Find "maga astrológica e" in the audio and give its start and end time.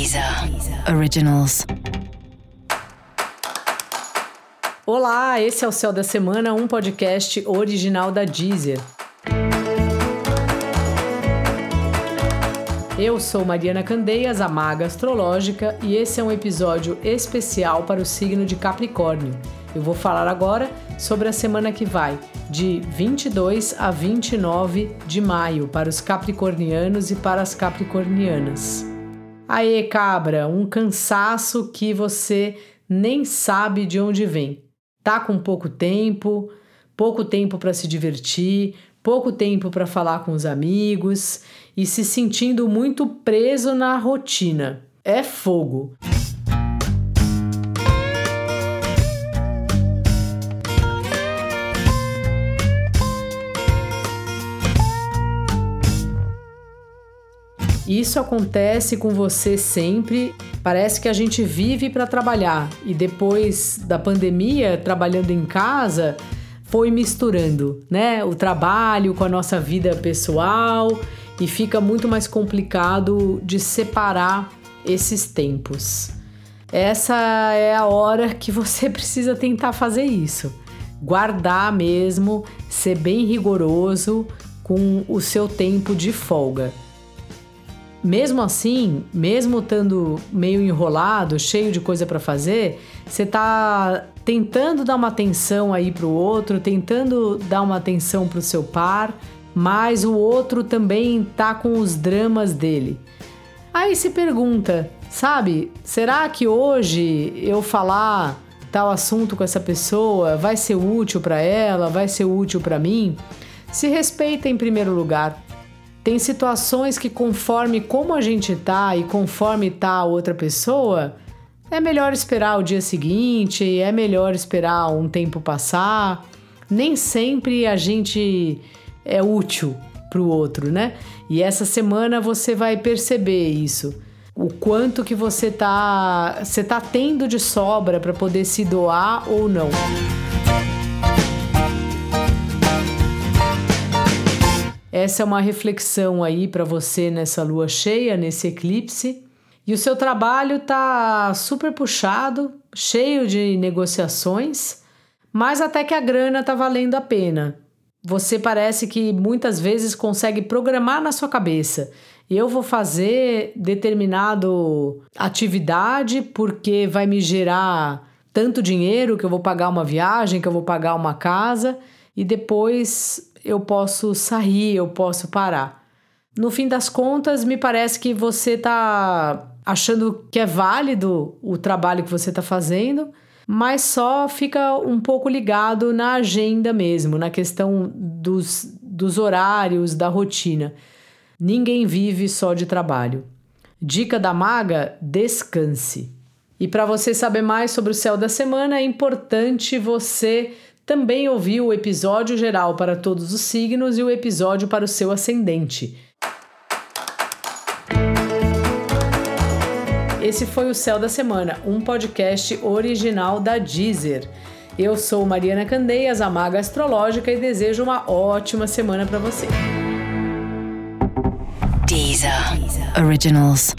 14.48-15.94, 216.28-217.38